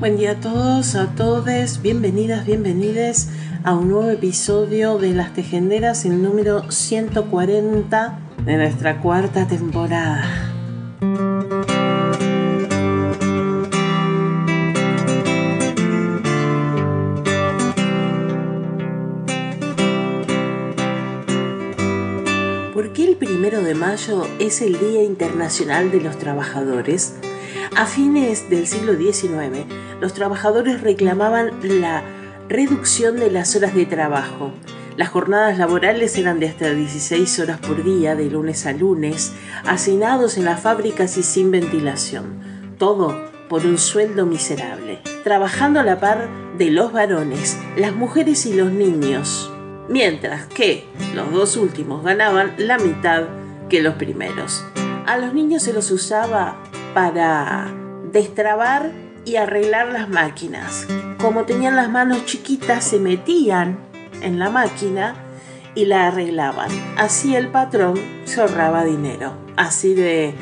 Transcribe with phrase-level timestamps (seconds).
[0.00, 3.28] Buen día a todos, a todos, bienvenidas, bienvenides
[3.64, 10.24] a un nuevo episodio de Las Tejenderas, el número 140 de nuestra cuarta temporada.
[22.72, 27.16] ¿Por qué el primero de mayo es el Día Internacional de los Trabajadores?
[27.76, 29.64] A fines del siglo XIX,
[30.00, 32.02] los trabajadores reclamaban la
[32.48, 34.52] reducción de las horas de trabajo.
[34.96, 39.32] Las jornadas laborales eran de hasta 16 horas por día, de lunes a lunes,
[39.64, 42.40] hacinados en las fábricas y sin ventilación.
[42.76, 48.52] Todo por un sueldo miserable, trabajando a la par de los varones, las mujeres y
[48.52, 49.50] los niños,
[49.88, 53.24] mientras que los dos últimos ganaban la mitad
[53.68, 54.64] que los primeros.
[55.06, 56.56] A los niños se los usaba
[56.94, 57.68] para
[58.12, 58.90] destrabar
[59.24, 60.86] y arreglar las máquinas.
[61.18, 63.78] Como tenían las manos chiquitas, se metían
[64.22, 65.14] en la máquina
[65.74, 66.70] y la arreglaban.
[66.96, 69.34] Así el patrón se ahorraba dinero.
[69.56, 70.34] Así de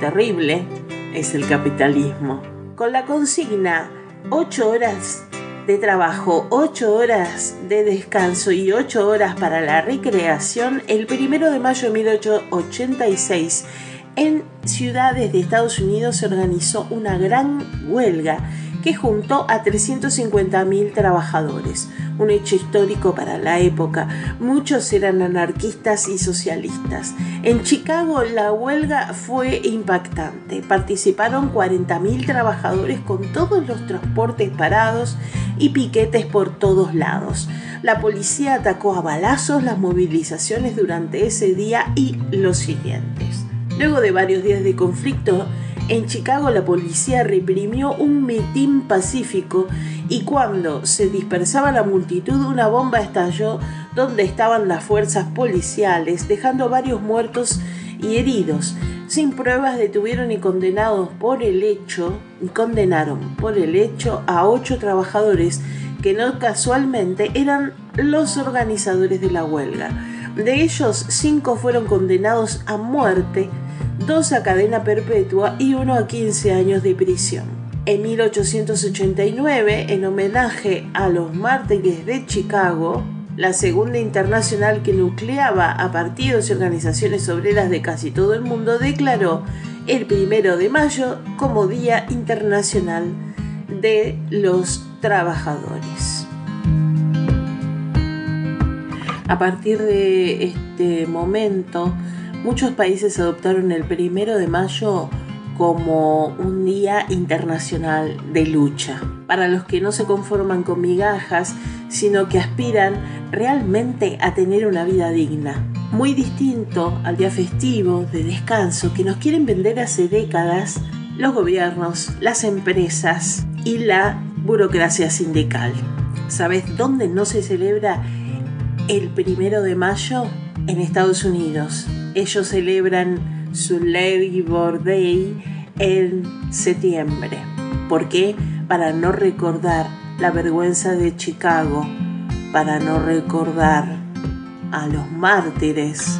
[0.00, 0.66] terrible
[1.14, 2.42] es el capitalismo.
[2.74, 3.90] Con la consigna
[4.30, 5.24] 8 horas
[5.66, 11.58] de trabajo, 8 horas de descanso y 8 horas para la recreación, el primero de
[11.60, 13.64] mayo de 1886
[14.16, 18.38] en ciudades de Estados Unidos se organizó una gran huelga
[18.84, 21.88] que juntó a 350.000 trabajadores,
[22.18, 24.08] un hecho histórico para la época.
[24.40, 27.14] Muchos eran anarquistas y socialistas.
[27.42, 30.60] En Chicago la huelga fue impactante.
[30.60, 35.16] Participaron 40.000 trabajadores con todos los transportes parados
[35.58, 37.48] y piquetes por todos lados.
[37.82, 43.43] La policía atacó a balazos las movilizaciones durante ese día y los siguientes.
[43.78, 45.46] Luego de varios días de conflicto,
[45.88, 49.66] en Chicago la policía reprimió un mitin pacífico
[50.08, 53.58] y cuando se dispersaba la multitud una bomba estalló
[53.94, 57.60] donde estaban las fuerzas policiales, dejando varios muertos
[58.00, 58.76] y heridos.
[59.08, 64.78] Sin pruebas detuvieron y condenados por el hecho, y condenaron por el hecho a ocho
[64.78, 65.60] trabajadores
[66.00, 69.90] que no casualmente eran los organizadores de la huelga.
[70.36, 73.50] De ellos, cinco fueron condenados a muerte
[73.98, 77.44] dos a cadena perpetua y uno a 15 años de prisión.
[77.86, 83.04] En 1889, en homenaje a los mártires de Chicago,
[83.36, 88.78] la segunda internacional que nucleaba a partidos y organizaciones obreras de casi todo el mundo
[88.78, 89.42] declaró
[89.86, 93.12] el primero de mayo como Día Internacional
[93.68, 96.26] de los Trabajadores.
[99.26, 101.92] A partir de este momento,
[102.44, 105.08] Muchos países adoptaron el primero de mayo
[105.56, 111.54] como un día internacional de lucha, para los que no se conforman con migajas,
[111.88, 112.96] sino que aspiran
[113.30, 115.54] realmente a tener una vida digna.
[115.90, 120.82] Muy distinto al día festivo de descanso que nos quieren vender hace décadas
[121.16, 125.72] los gobiernos, las empresas y la burocracia sindical.
[126.28, 128.02] ¿Sabes dónde no se celebra
[128.88, 130.26] el primero de mayo?
[130.66, 137.36] En Estados Unidos ellos celebran su Labor Day en septiembre.
[137.88, 138.34] ¿Por qué?
[138.66, 139.86] Para no recordar
[140.18, 141.86] la vergüenza de Chicago,
[142.50, 143.98] para no recordar
[144.72, 146.18] a los mártires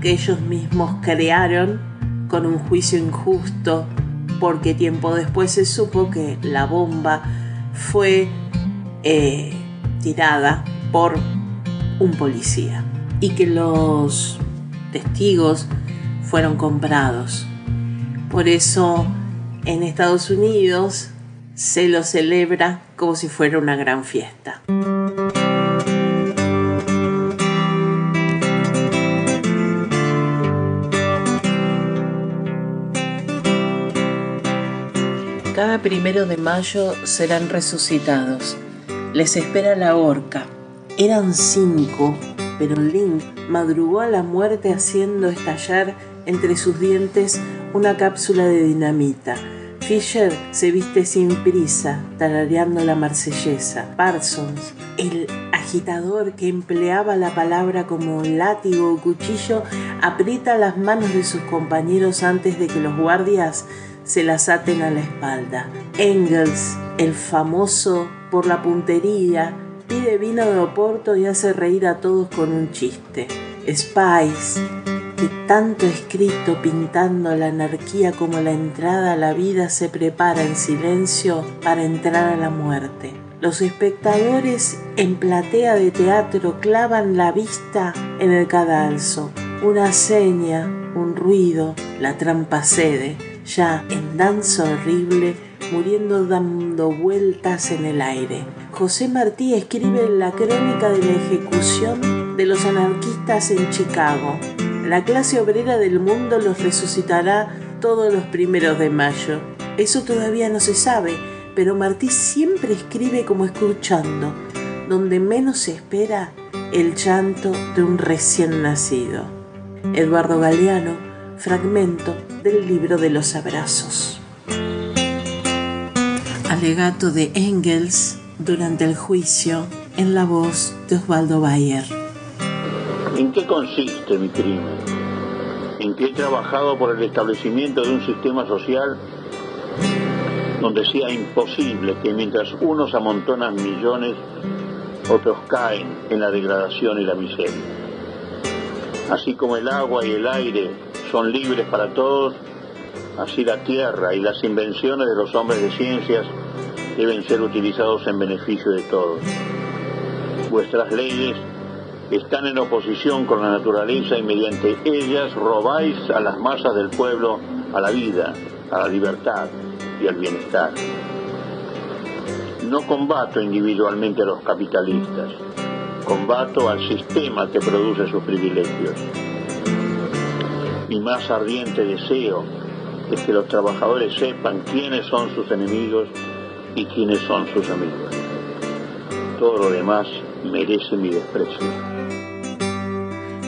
[0.00, 1.78] que ellos mismos crearon
[2.28, 3.86] con un juicio injusto,
[4.40, 7.22] porque tiempo después se supo que la bomba
[7.74, 8.28] fue
[9.02, 9.52] eh,
[10.00, 11.18] tirada por
[12.00, 12.82] un policía
[13.20, 14.38] y que los
[14.92, 15.66] testigos
[16.22, 17.46] fueron comprados.
[18.30, 19.06] Por eso
[19.64, 21.10] en Estados Unidos
[21.54, 24.62] se lo celebra como si fuera una gran fiesta.
[35.54, 38.56] Cada primero de mayo serán resucitados.
[39.12, 40.46] Les espera la horca.
[40.98, 42.16] Eran cinco
[42.66, 45.94] pero Link madrugó a la muerte haciendo estallar
[46.24, 47.38] entre sus dientes
[47.74, 49.36] una cápsula de dinamita.
[49.80, 53.94] Fisher se viste sin prisa, tarareando la marsellesa.
[53.98, 59.62] Parsons, el agitador que empleaba la palabra como látigo o cuchillo,
[60.00, 63.66] aprieta las manos de sus compañeros antes de que los guardias
[64.04, 65.68] se las aten a la espalda.
[65.98, 69.54] Engels, el famoso por la puntería,
[69.86, 73.26] pide vino de Oporto y hace reír a todos con un chiste.
[73.66, 74.60] Spice,
[75.16, 80.56] que tanto escrito pintando la anarquía como la entrada a la vida se prepara en
[80.56, 83.12] silencio para entrar a la muerte.
[83.40, 89.30] Los espectadores en platea de teatro clavan la vista en el cadalso.
[89.62, 95.36] Una seña, un ruido, la trampa cede, ya en danza horrible,
[95.72, 98.44] muriendo dando vueltas en el aire.
[98.72, 104.38] José Martí escribe la crónica de la ejecución de los anarquistas en Chicago.
[104.84, 109.40] La clase obrera del mundo los resucitará todos los primeros de mayo.
[109.78, 111.14] Eso todavía no se sabe,
[111.54, 114.32] pero Martí siempre escribe como escuchando,
[114.88, 116.32] donde menos se espera
[116.72, 119.24] el llanto de un recién nacido.
[119.94, 120.96] Eduardo Galeano,
[121.36, 124.20] fragmento del libro de los abrazos.
[126.64, 129.66] Alegato de Engels durante el juicio
[129.98, 131.84] en la voz de Osvaldo Bayer.
[133.18, 134.78] ¿En qué consiste mi crimen?
[135.78, 138.96] En que he trabajado por el establecimiento de un sistema social
[140.62, 144.14] donde sea imposible que mientras unos amontonan millones,
[145.10, 147.62] otros caen en la degradación y la miseria.
[149.10, 150.70] Así como el agua y el aire
[151.10, 152.34] son libres para todos,
[153.18, 156.26] así la tierra y las invenciones de los hombres de ciencias
[156.96, 159.20] deben ser utilizados en beneficio de todos.
[160.50, 161.36] Vuestras leyes
[162.10, 167.40] están en oposición con la naturaleza y mediante ellas robáis a las masas del pueblo
[167.72, 168.32] a la vida,
[168.70, 169.48] a la libertad
[170.00, 170.72] y al bienestar.
[172.68, 175.30] No combato individualmente a los capitalistas,
[176.04, 178.94] combato al sistema que produce sus privilegios.
[180.88, 182.44] Mi más ardiente deseo
[183.14, 186.08] es que los trabajadores sepan quiénes son sus enemigos
[186.74, 188.14] y quiénes son sus amigos.
[189.38, 190.06] Todo lo demás
[190.44, 191.66] merece mi desprecio.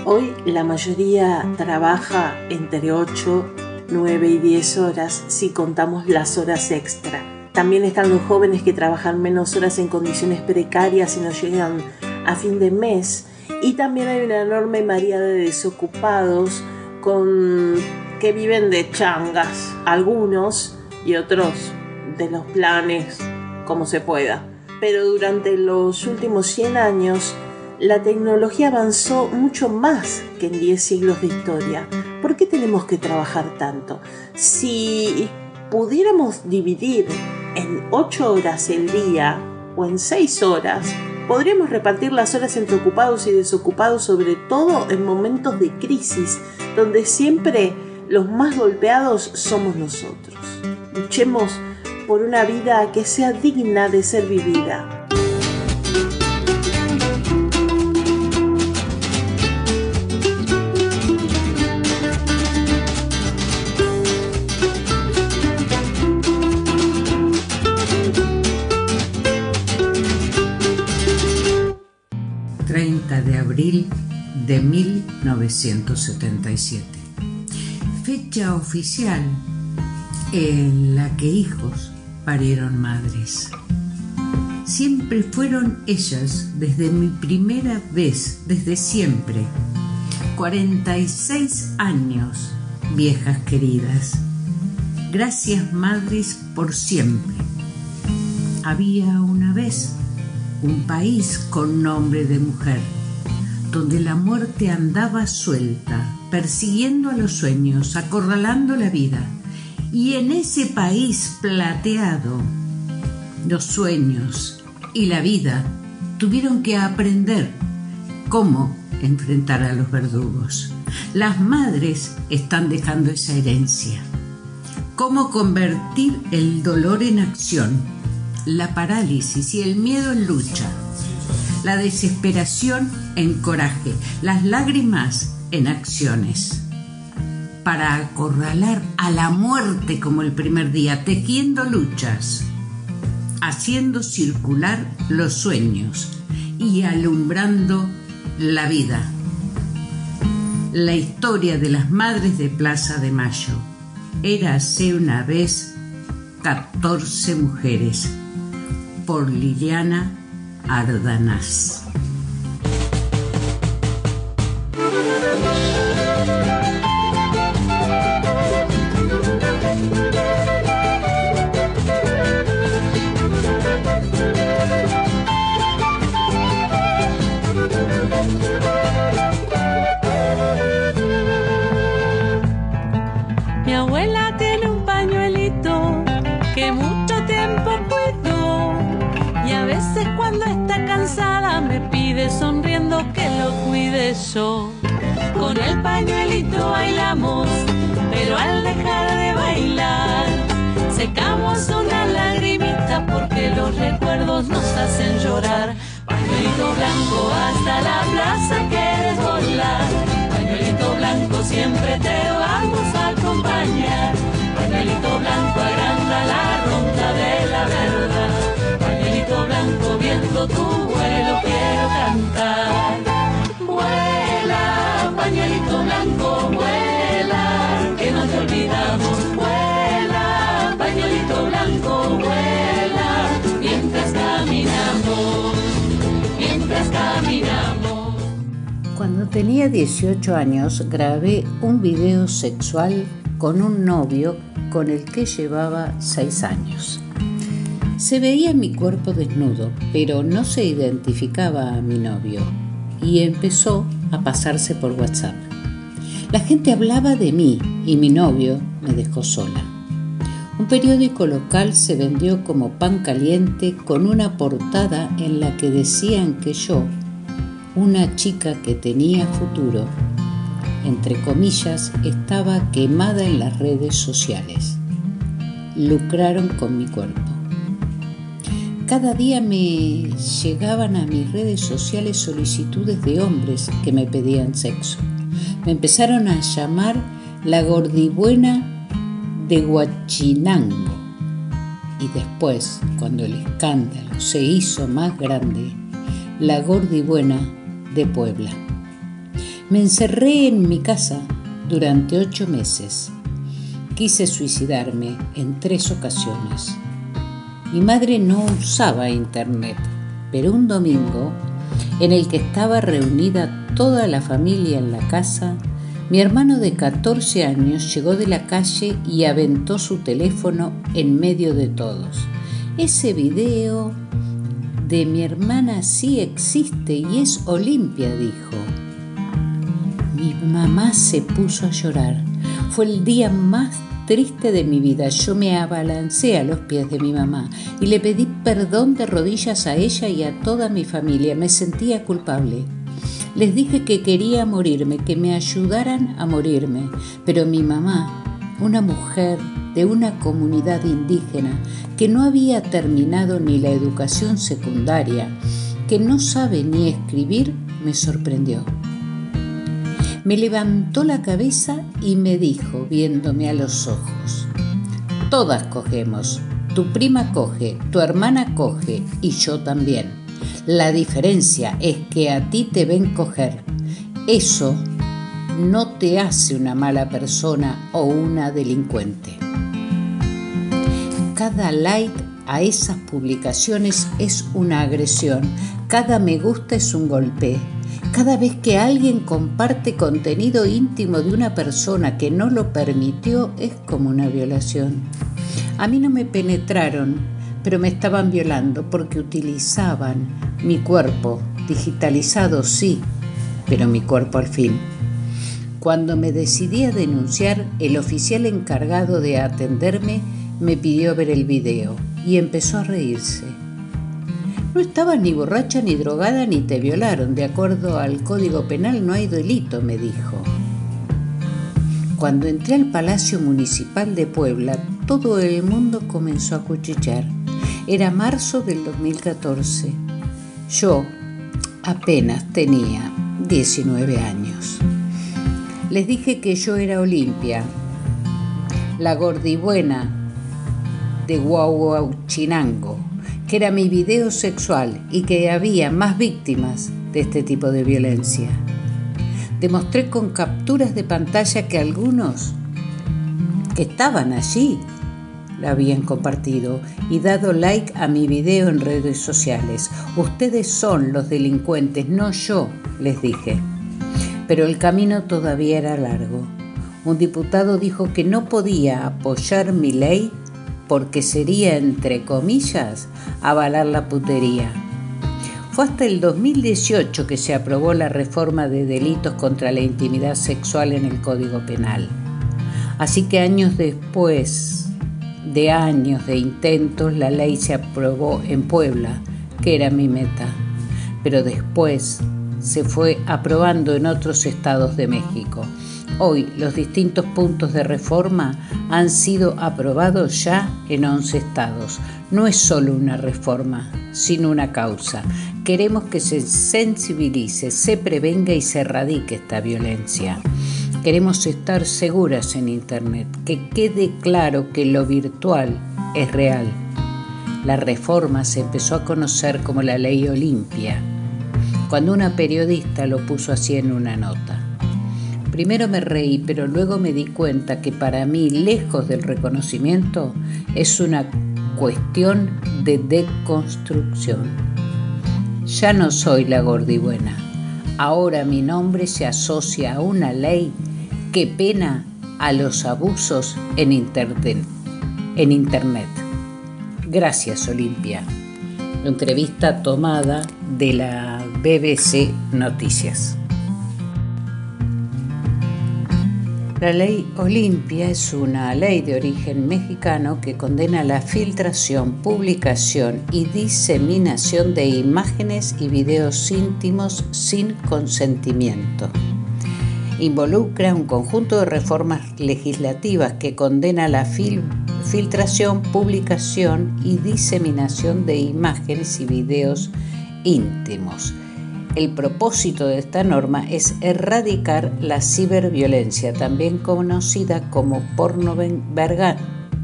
[0.05, 3.45] Hoy la mayoría trabaja entre 8,
[3.89, 7.21] 9 y 10 horas si contamos las horas extra.
[7.53, 11.79] También están los jóvenes que trabajan menos horas en condiciones precarias y no llegan
[12.25, 13.27] a fin de mes.
[13.63, 16.63] Y también hay una enorme maría de desocupados
[17.01, 17.77] con
[18.21, 21.73] que viven de changas, algunos y otros
[22.17, 23.19] de los planes
[23.67, 24.43] como se pueda.
[24.81, 27.35] Pero durante los últimos 100 años,
[27.79, 31.89] la tecnología avanzó mucho más que en 10 siglos de historia.
[32.23, 34.01] ¿Por qué tenemos que trabajar tanto?
[34.35, 35.29] Si
[35.71, 37.07] pudiéramos dividir
[37.55, 39.39] en 8 horas el día
[39.77, 40.95] o en 6 horas,
[41.29, 46.41] podríamos repartir las horas entre ocupados y desocupados, sobre todo en momentos de crisis,
[46.77, 47.75] donde siempre
[48.09, 50.39] los más golpeados somos nosotros.
[50.95, 51.53] Luchemos
[52.07, 55.07] por una vida que sea digna de ser vivida.
[73.23, 73.89] de abril
[74.47, 76.96] de 1977.
[78.37, 79.23] Oficial
[80.31, 81.91] en la que hijos
[82.27, 83.51] parieron madres.
[84.67, 89.47] Siempre fueron ellas, desde mi primera vez, desde siempre.
[90.37, 92.51] 46 años,
[92.95, 94.19] viejas queridas.
[95.11, 97.37] Gracias, madres, por siempre.
[98.65, 99.95] Había una vez
[100.63, 102.81] un país con nombre de mujer,
[103.77, 109.19] donde la muerte andaba suelta, persiguiendo a los sueños, acorralando la vida
[109.93, 112.41] y en ese país plateado,
[113.47, 114.65] los sueños
[114.95, 115.63] y la vida
[116.17, 117.51] tuvieron que aprender
[118.31, 120.73] cómo enfrentar a los verdugos.
[121.13, 124.01] Las madres están dejando esa herencia.
[124.95, 127.79] Cómo convertir el dolor en acción,
[128.47, 130.67] la parálisis y el miedo en lucha,
[131.67, 133.93] la desesperación en coraje,
[134.23, 136.63] las lágrimas en acciones
[137.65, 142.45] para acorralar a la muerte como el primer día, tejiendo luchas,
[143.41, 146.13] haciendo circular los sueños
[146.61, 147.91] y alumbrando
[148.39, 149.03] la vida.
[150.73, 153.55] La historia de las madres de Plaza de Mayo.
[154.23, 155.75] Érase una vez
[156.45, 158.09] 14 mujeres
[159.05, 160.13] por Liliana
[160.69, 161.83] Ardanaz.
[195.39, 197.49] Con el pañuelito bailamos,
[198.11, 200.27] pero al dejar de bailar,
[200.95, 205.75] secamos una lagrimita porque los recuerdos nos hacen llorar.
[206.05, 209.89] Pañuelito blanco hasta la plaza quieres volar.
[210.31, 214.15] Pañuelito blanco siempre te vamos a acompañar.
[214.57, 218.31] Pañuelito blanco agranda la ronda de la verdad.
[218.81, 220.96] Pañuelito blanco viendo tu
[222.07, 223.03] cantar
[223.67, 231.93] vuela, pañuelito blanco, vuela, que no te olvidamos, vuela, pañuelito blanco,
[232.25, 233.11] vuela,
[233.61, 235.55] mientras caminamos,
[236.39, 238.15] mientras caminamos.
[238.97, 243.05] Cuando tenía 18 años grabé un video sexual
[243.37, 244.37] con un novio
[244.71, 247.06] con el que llevaba 6 años.
[247.97, 252.41] Se veía mi cuerpo desnudo, pero no se identificaba a mi novio
[253.03, 255.35] y empezó a pasarse por WhatsApp.
[256.31, 259.65] La gente hablaba de mí y mi novio me dejó sola.
[260.59, 266.35] Un periódico local se vendió como pan caliente con una portada en la que decían
[266.35, 266.85] que yo,
[267.77, 269.87] una chica que tenía futuro,
[270.85, 274.77] entre comillas, estaba quemada en las redes sociales.
[275.77, 277.36] Lucraron con mi cuerpo.
[278.87, 280.05] Cada día me
[280.43, 284.99] llegaban a mis redes sociales solicitudes de hombres que me pedían sexo.
[285.65, 286.95] Me empezaron a llamar
[287.45, 288.87] la gordibuena
[289.49, 290.95] de Huachinango.
[291.99, 295.73] Y después, cuando el escándalo se hizo más grande,
[296.39, 297.41] la gordibuena
[297.93, 298.53] de Puebla.
[299.69, 301.21] Me encerré en mi casa
[301.69, 303.11] durante ocho meses.
[303.97, 306.77] Quise suicidarme en tres ocasiones
[307.73, 309.77] mi madre no usaba internet,
[310.33, 311.33] pero un domingo,
[312.01, 315.57] en el que estaba reunida toda la familia en la casa,
[316.09, 321.55] mi hermano de 14 años llegó de la calle y aventó su teléfono en medio
[321.55, 322.19] de todos.
[322.79, 323.93] Ese video
[324.87, 328.57] de mi hermana sí existe y es Olimpia, dijo.
[330.15, 332.23] Mi mamá se puso a llorar.
[332.71, 337.01] Fue el día más triste de mi vida, yo me abalancé a los pies de
[337.01, 341.35] mi mamá y le pedí perdón de rodillas a ella y a toda mi familia.
[341.35, 342.65] Me sentía culpable.
[343.35, 346.89] Les dije que quería morirme, que me ayudaran a morirme,
[347.27, 348.25] pero mi mamá,
[348.61, 349.39] una mujer
[349.75, 351.61] de una comunidad indígena
[351.99, 355.29] que no había terminado ni la educación secundaria,
[355.89, 357.53] que no sabe ni escribir,
[357.85, 358.65] me sorprendió.
[360.27, 364.49] Me levantó la cabeza y me dijo, viéndome a los ojos,
[365.31, 366.41] todas cogemos,
[366.75, 370.11] tu prima coge, tu hermana coge y yo también.
[370.67, 373.63] La diferencia es que a ti te ven coger.
[374.27, 374.75] Eso
[375.61, 379.39] no te hace una mala persona o una delincuente.
[381.37, 385.43] Cada like a esas publicaciones es una agresión,
[385.87, 387.61] cada me gusta es un golpe,
[388.17, 393.75] cada vez que alguien comparte contenido íntimo de una persona que no lo permitió es
[393.85, 395.03] como una violación.
[395.77, 397.17] A mí no me penetraron,
[397.63, 400.29] pero me estaban violando porque utilizaban
[400.65, 403.03] mi cuerpo, digitalizado sí,
[403.69, 404.81] pero mi cuerpo al fin.
[405.79, 410.23] Cuando me decidí a denunciar, el oficial encargado de atenderme
[410.59, 411.95] me pidió ver el video
[412.25, 413.66] y empezó a reírse.
[414.77, 417.35] No estabas ni borracha ni drogada ni te violaron.
[417.35, 420.37] De acuerdo al Código Penal no hay delito, me dijo.
[422.19, 427.25] Cuando entré al Palacio Municipal de Puebla, todo el mundo comenzó a cuchillar.
[427.87, 429.95] Era marzo del 2014.
[430.69, 431.07] Yo
[431.83, 433.11] apenas tenía
[433.49, 434.77] 19 años.
[435.89, 437.65] Les dije que yo era Olimpia,
[438.99, 440.11] la gordibuena
[441.27, 441.41] de
[442.27, 442.99] Chinango,
[443.47, 448.49] que era mi video sexual y que había más víctimas de este tipo de violencia.
[449.61, 452.55] Demostré con capturas de pantalla que algunos
[453.75, 454.79] que estaban allí
[455.61, 459.91] la habían compartido y dado like a mi video en redes sociales.
[460.17, 462.69] Ustedes son los delincuentes, no yo,
[463.01, 463.59] les dije.
[464.49, 466.47] Pero el camino todavía era largo.
[467.05, 470.33] Un diputado dijo que no podía apoyar mi ley
[470.89, 473.09] porque sería, entre comillas,
[473.43, 474.73] avalar la putería.
[475.73, 480.93] Fue hasta el 2018 que se aprobó la reforma de delitos contra la intimidad sexual
[480.93, 482.09] en el Código Penal.
[482.99, 484.89] Así que años después
[485.53, 489.21] de años de intentos, la ley se aprobó en Puebla,
[489.63, 490.47] que era mi meta.
[491.23, 492.21] Pero después
[492.61, 495.63] se fue aprobando en otros estados de México.
[496.19, 498.55] Hoy los distintos puntos de reforma
[498.91, 501.99] han sido aprobados ya en 11 estados.
[502.31, 505.23] No es solo una reforma, sino una causa.
[505.65, 510.41] Queremos que se sensibilice, se prevenga y se erradique esta violencia.
[511.05, 515.79] Queremos estar seguras en Internet, que quede claro que lo virtual
[516.15, 516.67] es real.
[517.65, 520.99] La reforma se empezó a conocer como la ley Olimpia,
[521.91, 524.66] cuando una periodista lo puso así en una nota.
[525.57, 530.35] Primero me reí, pero luego me di cuenta que para mí, lejos del reconocimiento,
[530.75, 531.31] es una
[531.79, 532.51] cuestión
[532.85, 534.51] de deconstrucción.
[535.65, 537.35] Ya no soy la gordibuena.
[537.97, 540.71] Ahora mi nombre se asocia a una ley
[541.33, 542.05] que pena
[542.39, 544.59] a los abusos en Internet.
[547.09, 548.23] Gracias, Olimpia.
[549.07, 550.43] Entrevista tomada
[550.77, 553.39] de la BBC Noticias.
[556.79, 563.47] La ley Olimpia es una ley de origen mexicano que condena la filtración, publicación y
[563.47, 569.09] diseminación de imágenes y videos íntimos sin consentimiento.
[570.19, 579.19] Involucra un conjunto de reformas legislativas que condena la filtración, publicación y diseminación de imágenes
[579.19, 579.91] y videos
[580.45, 581.33] íntimos
[581.97, 588.55] el propósito de esta norma es erradicar la ciberviolencia, también conocida como porno,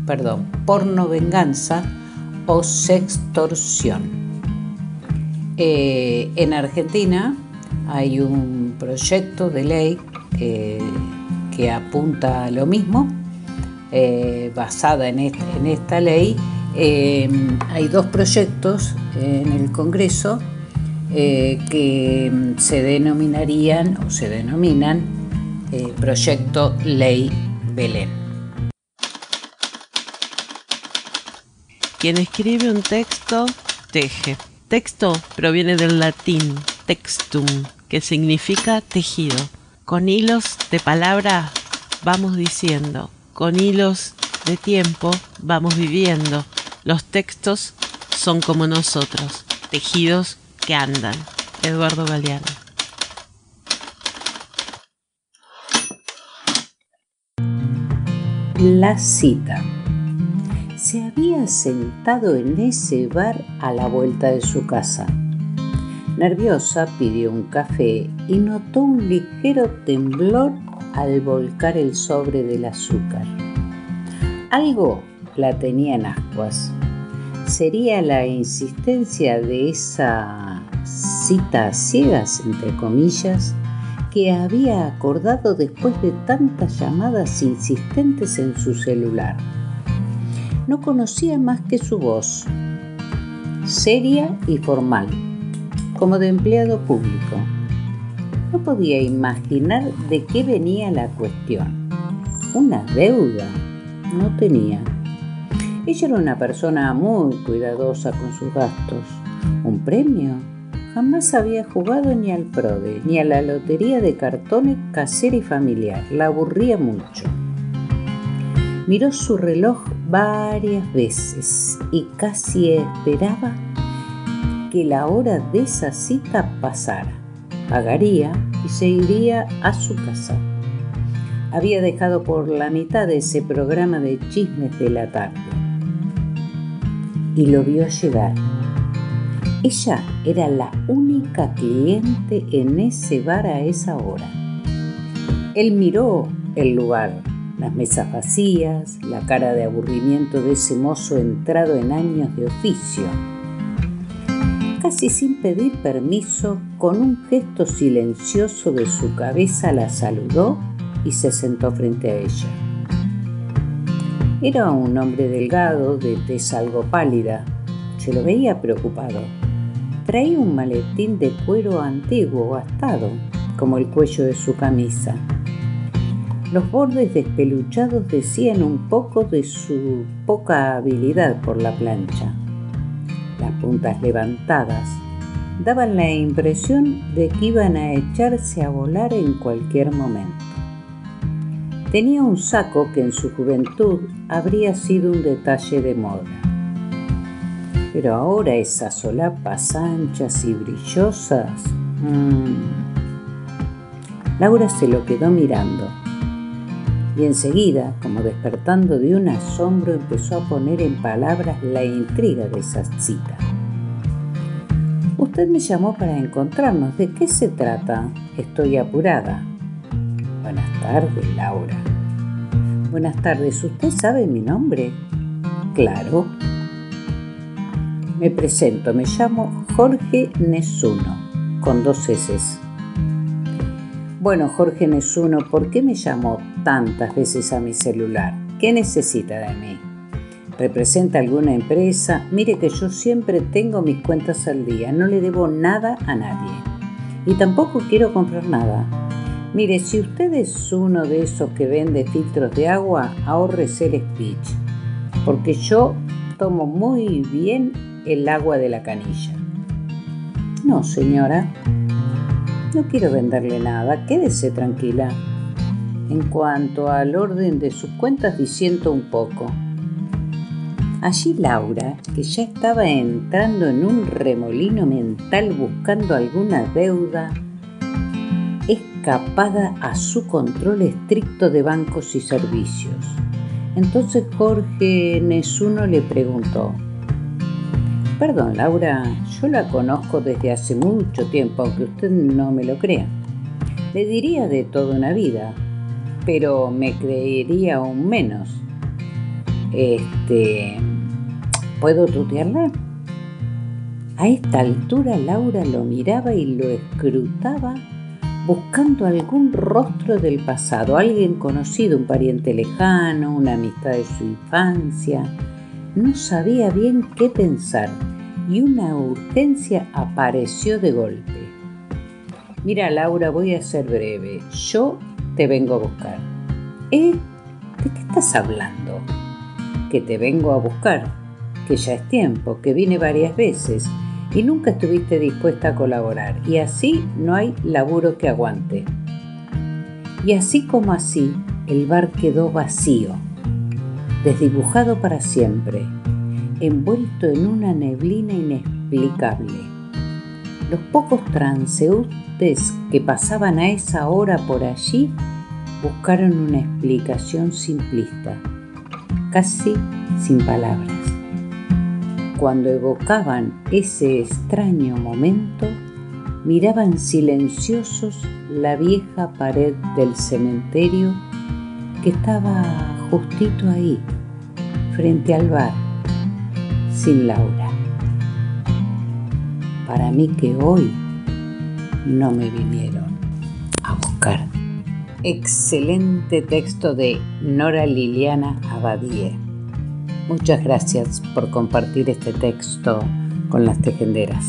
[0.07, 1.83] perdón, porno venganza
[2.47, 4.03] o sextorsión.
[5.57, 7.35] Eh, en Argentina
[7.89, 9.99] hay un proyecto de ley
[10.39, 13.09] que apunta a lo mismo,
[13.91, 15.19] eh, basada en,
[15.67, 16.37] esta ley.
[16.75, 17.29] Eh,
[17.71, 20.39] hay dos proyectos en el Congreso
[21.15, 25.05] eh, que mm, se denominarían o se denominan
[25.71, 27.31] eh, Proyecto Ley
[27.75, 28.09] Belén.
[31.99, 33.47] Quien escribe un texto
[33.91, 34.37] teje.
[34.69, 36.55] Texto proviene del latín
[36.87, 37.47] textum,
[37.89, 39.37] que significa tejido.
[39.85, 41.53] Con hilos de palabra
[42.03, 44.15] vamos diciendo, con hilos
[44.47, 46.45] de tiempo vamos viviendo.
[46.85, 47.75] Los textos
[48.17, 51.15] son como nosotros, tejidos que andan.
[51.63, 52.47] Eduardo Galeano.
[58.59, 59.63] La cita.
[60.77, 65.07] Se había sentado en ese bar a la vuelta de su casa.
[66.17, 70.53] Nerviosa pidió un café y notó un ligero temblor
[70.95, 73.25] al volcar el sobre del azúcar.
[74.51, 75.03] Algo
[75.37, 76.71] la tenía en ascuas.
[77.47, 80.52] Sería la insistencia de esa
[80.85, 83.55] citas ciegas, entre comillas,
[84.11, 89.37] que había acordado después de tantas llamadas insistentes en su celular.
[90.67, 92.45] No conocía más que su voz,
[93.65, 95.09] seria y formal,
[95.99, 97.37] como de empleado público.
[98.53, 101.89] No podía imaginar de qué venía la cuestión.
[102.55, 103.49] Una deuda
[104.13, 104.83] no tenía.
[105.87, 109.05] Ella era una persona muy cuidadosa con sus gastos.
[109.65, 110.52] ¿Un premio?
[110.95, 116.05] Jamás había jugado ni al prode, ni a la lotería de cartones casera y familiar.
[116.11, 117.25] La aburría mucho.
[118.87, 123.55] Miró su reloj varias veces y casi esperaba
[124.71, 127.13] que la hora de esa cita pasara.
[127.71, 130.37] Pagaría y se iría a su casa.
[131.53, 135.41] Había dejado por la mitad de ese programa de chismes de la tarde.
[137.35, 138.35] Y lo vio llegar
[139.63, 144.29] ella era la única cliente en ese bar a esa hora.
[145.55, 147.23] Él miró el lugar,
[147.59, 153.05] las mesas vacías, la cara de aburrimiento de ese mozo entrado en años de oficio.
[154.81, 160.59] Casi sin pedir permiso, con un gesto silencioso de su cabeza la saludó
[161.05, 162.49] y se sentó frente a ella.
[164.43, 167.45] Era un hombre delgado, de tez algo pálida.
[167.99, 169.21] Se lo veía preocupado.
[170.07, 173.11] Traía un maletín de cuero antiguo, gastado,
[173.57, 175.15] como el cuello de su camisa.
[176.53, 182.35] Los bordes despeluchados decían un poco de su poca habilidad por la plancha.
[183.39, 184.89] Las puntas levantadas
[185.65, 190.45] daban la impresión de que iban a echarse a volar en cualquier momento.
[191.93, 196.52] Tenía un saco que en su juventud habría sido un detalle de moda.
[197.93, 201.65] Pero ahora esas solapas anchas y brillosas...
[202.03, 202.91] Mmm.
[204.41, 205.89] Laura se lo quedó mirando
[207.17, 212.61] y enseguida, como despertando de un asombro, empezó a poner en palabras la intriga de
[212.61, 213.37] esa cita.
[215.19, 216.97] Usted me llamó para encontrarnos.
[216.97, 218.09] ¿De qué se trata?
[218.39, 219.43] Estoy apurada.
[220.43, 221.77] Buenas tardes, Laura.
[222.91, 224.93] Buenas tardes, ¿usted sabe mi nombre?
[225.75, 226.27] Claro.
[228.23, 232.33] Me presento, me llamo Jorge Nesuno, con dos S.
[234.21, 238.33] Bueno, Jorge Nesuno, ¿por qué me llamó tantas veces a mi celular?
[238.61, 239.77] ¿Qué necesita de mí?
[240.57, 242.25] ¿Representa alguna empresa?
[242.31, 246.53] Mire que yo siempre tengo mis cuentas al día, no le debo nada a nadie.
[247.27, 248.87] Y tampoco quiero comprar nada.
[249.53, 254.57] Mire, si usted es uno de esos que vende filtros de agua, ahorrese el speech,
[255.25, 255.97] porque yo
[256.39, 259.33] tomo muy bien el agua de la canilla.
[260.65, 261.53] No, señora,
[262.75, 265.11] no quiero venderle nada, quédese tranquila.
[266.09, 269.47] En cuanto al orden de sus cuentas, disiento un poco.
[271.01, 277.33] Allí Laura, que ya estaba entrando en un remolino mental buscando alguna deuda,
[278.69, 282.95] escapada a su control estricto de bancos y servicios.
[283.75, 286.73] Entonces Jorge Nesuno le preguntó,
[288.23, 289.03] Perdón, Laura,
[289.41, 293.05] yo la conozco desde hace mucho tiempo, aunque usted no me lo crea.
[293.95, 295.53] Le diría de toda una vida,
[296.25, 298.49] pero me creería aún menos.
[299.73, 300.77] Este.
[301.81, 302.71] ¿Puedo tutearla?
[304.19, 307.75] A esta altura Laura lo miraba y lo escrutaba
[308.47, 315.25] buscando algún rostro del pasado, alguien conocido, un pariente lejano, una amistad de su infancia.
[315.95, 317.91] No sabía bien qué pensar
[318.49, 321.51] y una urgencia apareció de golpe.
[322.65, 324.41] Mira, Laura, voy a ser breve.
[324.71, 324.99] Yo
[325.37, 326.19] te vengo a buscar.
[326.93, 327.13] ¿Eh?
[327.85, 329.01] ¿De qué estás hablando?
[329.91, 331.13] Que te vengo a buscar,
[331.69, 333.87] que ya es tiempo, que vine varias veces
[334.35, 338.87] y nunca estuviste dispuesta a colaborar y así no hay laburo que aguante.
[340.25, 341.35] Y así como así,
[341.67, 343.17] el bar quedó vacío,
[344.25, 345.87] desdibujado para siempre,
[346.61, 349.61] envuelto en una neblina inexplicable.
[350.71, 355.11] Los pocos transeúntes que pasaban a esa hora por allí
[355.83, 358.37] buscaron una explicación simplista,
[359.33, 359.75] casi
[360.21, 361.13] sin palabras
[362.43, 365.65] cuando evocaban ese extraño momento,
[366.45, 371.15] miraban silenciosos la vieja pared del cementerio
[372.03, 373.99] que estaba justito ahí,
[374.97, 375.73] frente al bar,
[376.91, 377.69] sin Laura.
[379.87, 380.91] Para mí que hoy
[382.07, 383.05] no me vinieron
[383.83, 384.47] a buscar.
[385.25, 389.37] Excelente texto de Nora Liliana Abadie.
[390.27, 393.01] Muchas gracias por compartir este texto
[393.51, 394.47] con las tejenderas.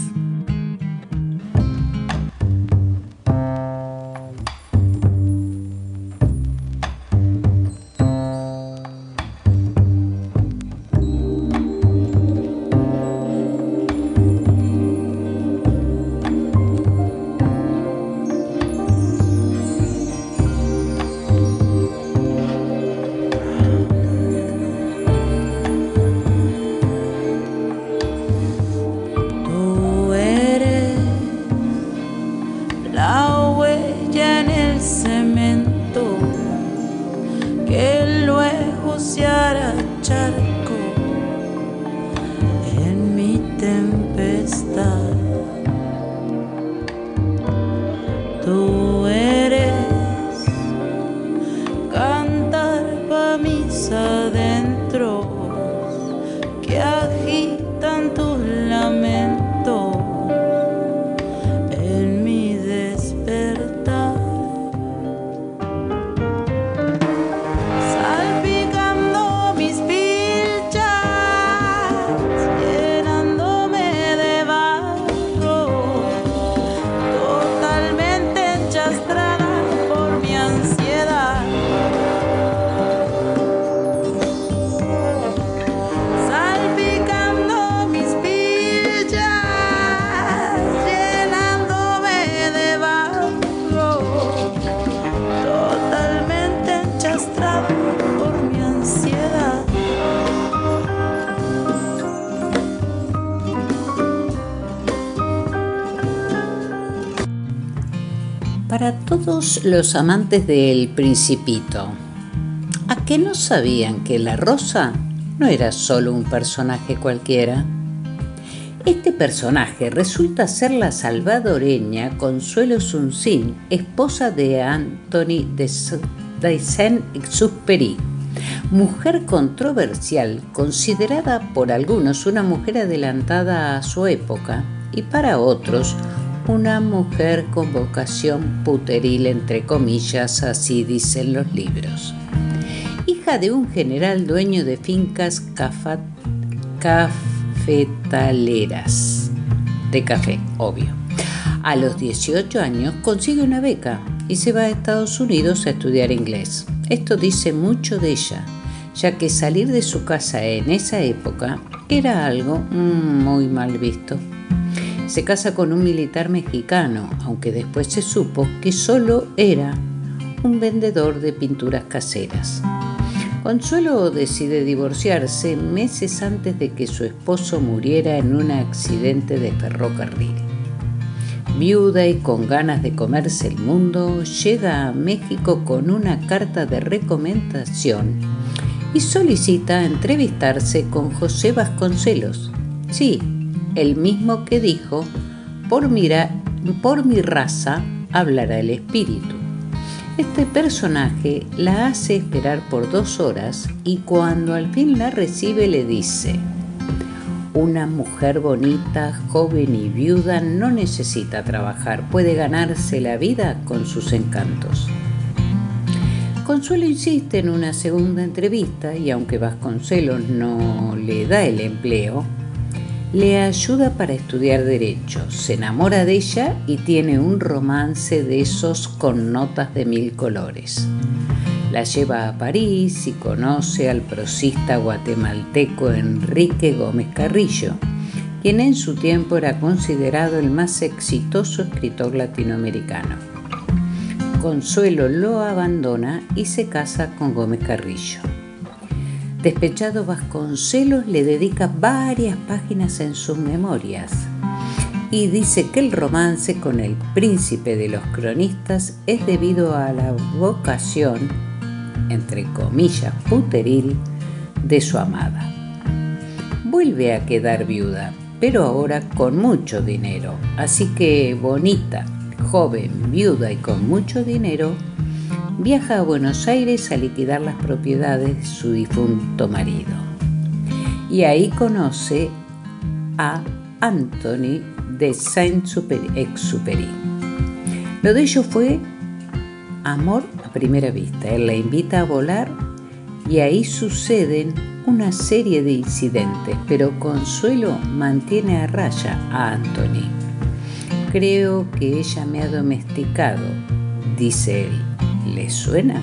[109.63, 111.89] Los amantes del Principito,
[112.87, 114.93] ¿a qué no sabían que la Rosa
[115.37, 117.65] no era solo un personaje cualquiera?
[118.85, 127.97] Este personaje resulta ser la salvadoreña Consuelo Sunsin, esposa de Anthony de Saint-Exupéry,
[128.71, 135.95] mujer controversial, considerada por algunos una mujer adelantada a su época y para otros
[136.47, 142.15] una mujer con vocación puteril, entre comillas, así dicen los libros.
[143.05, 145.43] Hija de un general dueño de fincas
[146.79, 149.29] cafetaleras,
[149.91, 150.87] de café, obvio.
[151.63, 156.11] A los 18 años consigue una beca y se va a Estados Unidos a estudiar
[156.11, 156.65] inglés.
[156.89, 158.43] Esto dice mucho de ella,
[158.95, 164.17] ya que salir de su casa en esa época era algo muy mal visto.
[165.07, 169.73] Se casa con un militar mexicano, aunque después se supo que solo era
[170.43, 172.61] un vendedor de pinturas caseras.
[173.43, 180.35] Consuelo decide divorciarse meses antes de que su esposo muriera en un accidente de ferrocarril.
[181.59, 186.79] Viuda y con ganas de comerse el mundo, llega a México con una carta de
[186.79, 188.19] recomendación
[188.93, 192.51] y solicita entrevistarse con José Vasconcelos.
[192.89, 193.21] Sí,
[193.75, 195.05] el mismo que dijo,
[195.69, 196.29] por, mira-
[196.81, 197.81] por mi raza
[198.11, 199.35] hablará el espíritu.
[200.17, 205.85] Este personaje la hace esperar por dos horas y cuando al fin la recibe le
[205.85, 206.39] dice,
[207.55, 214.13] una mujer bonita, joven y viuda no necesita trabajar, puede ganarse la vida con sus
[214.13, 214.87] encantos.
[216.45, 222.25] Consuelo insiste en una segunda entrevista y aunque Vasconcelos no le da el empleo,
[223.13, 228.87] le ayuda para estudiar derecho, se enamora de ella y tiene un romance de esos
[228.87, 230.87] con notas de mil colores.
[231.71, 237.75] La lleva a París y conoce al prosista guatemalteco Enrique Gómez Carrillo,
[238.41, 243.15] quien en su tiempo era considerado el más exitoso escritor latinoamericano.
[244.41, 248.32] Consuelo lo abandona y se casa con Gómez Carrillo.
[249.43, 254.13] Despechado Vasconcelos le dedica varias páginas en sus memorias
[255.11, 260.13] y dice que el romance con el príncipe de los cronistas es debido a la
[260.37, 261.27] vocación,
[262.07, 263.97] entre comillas, puteril
[264.63, 265.53] de su amada.
[266.63, 272.05] Vuelve a quedar viuda, pero ahora con mucho dinero, así que bonita,
[272.49, 274.73] joven, viuda y con mucho dinero,
[275.59, 279.93] viaja a Buenos Aires a liquidar las propiedades de su difunto marido.
[281.09, 282.29] Y ahí conoce
[283.17, 283.41] a
[283.81, 284.61] Anthony
[284.97, 286.87] de Saint-Exupéry.
[288.01, 288.79] Lo de ellos fue
[289.83, 291.29] amor a primera vista.
[291.29, 292.49] Él la invita a volar
[293.29, 294.53] y ahí suceden
[294.85, 300.09] una serie de incidentes, pero Consuelo mantiene a raya a Anthony.
[301.11, 303.45] Creo que ella me ha domesticado,
[304.17, 304.92] dice él.
[305.25, 306.01] ¿Le suena?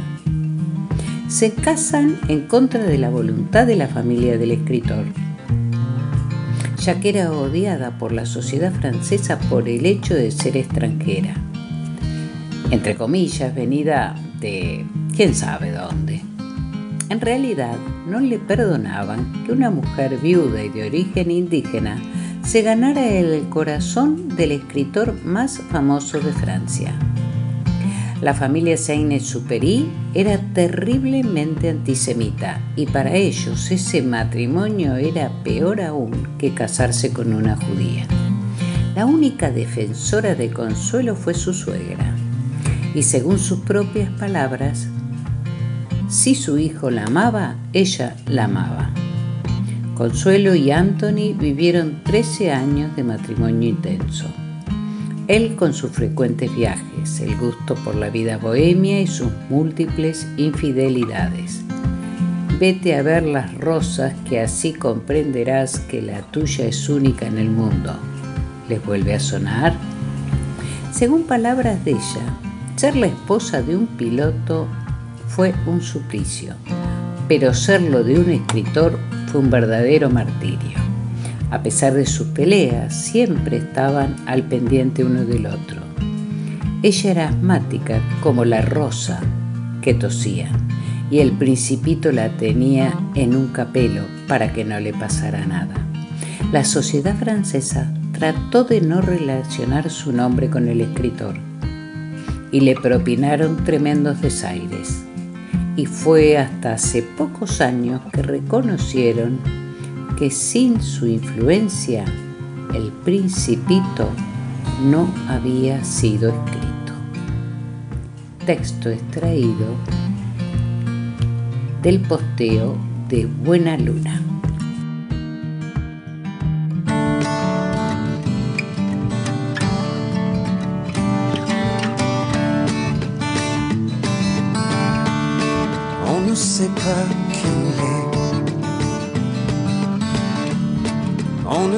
[1.28, 5.04] Se casan en contra de la voluntad de la familia del escritor,
[6.78, 11.34] ya que era odiada por la sociedad francesa por el hecho de ser extranjera.
[12.70, 16.22] Entre comillas, venida de quién sabe dónde.
[17.10, 17.76] En realidad,
[18.08, 22.00] no le perdonaban que una mujer viuda y de origen indígena
[22.44, 26.94] se ganara el corazón del escritor más famoso de Francia.
[28.20, 36.52] La familia Saint-Exupéry era terriblemente antisemita y para ellos ese matrimonio era peor aún que
[36.52, 38.06] casarse con una judía.
[38.94, 42.14] La única defensora de Consuelo fue su suegra
[42.94, 44.88] y según sus propias palabras,
[46.10, 48.90] si su hijo la amaba, ella la amaba.
[49.94, 54.26] Consuelo y Anthony vivieron 13 años de matrimonio intenso.
[55.30, 61.62] Él con sus frecuentes viajes, el gusto por la vida bohemia y sus múltiples infidelidades.
[62.58, 67.48] Vete a ver las rosas que así comprenderás que la tuya es única en el
[67.48, 67.94] mundo.
[68.68, 69.72] ¿Les vuelve a sonar?
[70.90, 72.38] Según palabras de ella,
[72.74, 74.66] ser la esposa de un piloto
[75.28, 76.54] fue un suplicio,
[77.28, 80.89] pero serlo de un escritor fue un verdadero martirio.
[81.50, 85.82] A pesar de sus peleas, siempre estaban al pendiente uno del otro.
[86.82, 89.20] Ella era asmática como la rosa
[89.82, 90.50] que tosía
[91.10, 95.74] y el principito la tenía en un capelo para que no le pasara nada.
[96.52, 101.34] La sociedad francesa trató de no relacionar su nombre con el escritor
[102.52, 105.04] y le propinaron tremendos desaires
[105.76, 109.38] y fue hasta hace pocos años que reconocieron
[110.20, 112.04] que sin su influencia
[112.74, 114.06] el principito
[114.84, 116.92] no había sido escrito.
[118.44, 119.74] Texto extraído
[121.80, 122.76] del posteo
[123.08, 124.20] de Buena Luna.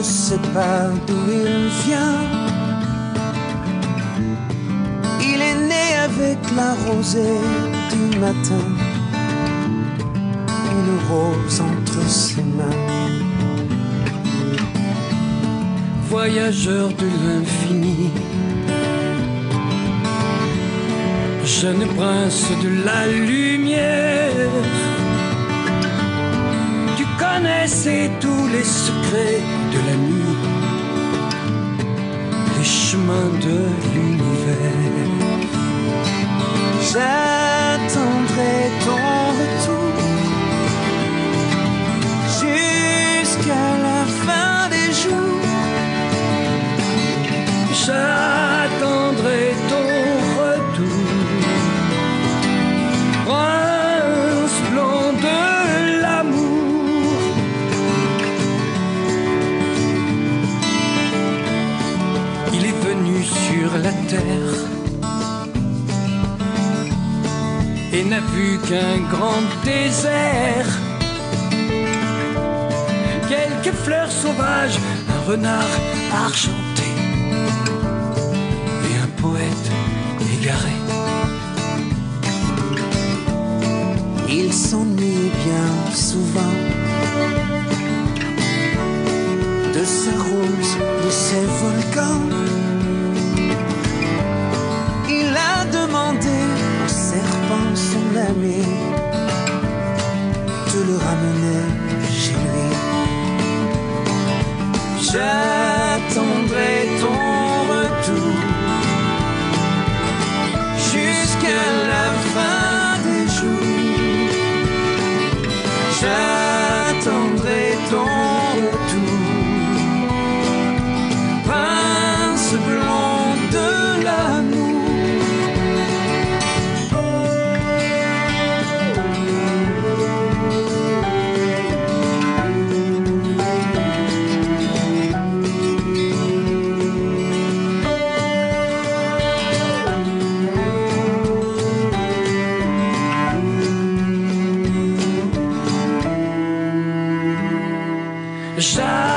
[0.03, 2.19] Ne sait pas d'où il vient.
[5.21, 7.39] Il est né avec la rosée
[7.93, 8.67] du matin,
[10.73, 12.83] une rose entre ses mains.
[16.11, 18.11] Voyageur de l'infini,
[21.45, 24.53] jeune prince de la lumière
[27.23, 30.37] connaissez tous les secrets de la nuit,
[32.59, 33.59] les chemins de
[33.93, 35.13] l'univers.
[36.91, 39.95] J'attendrai ton retour
[42.41, 45.43] jusqu'à la fin des jours.
[67.93, 70.67] Et n'a vu qu'un grand désert.
[73.29, 75.73] Quelques fleurs sauvages, un renard
[76.13, 76.62] argenté
[148.63, 149.12] shine.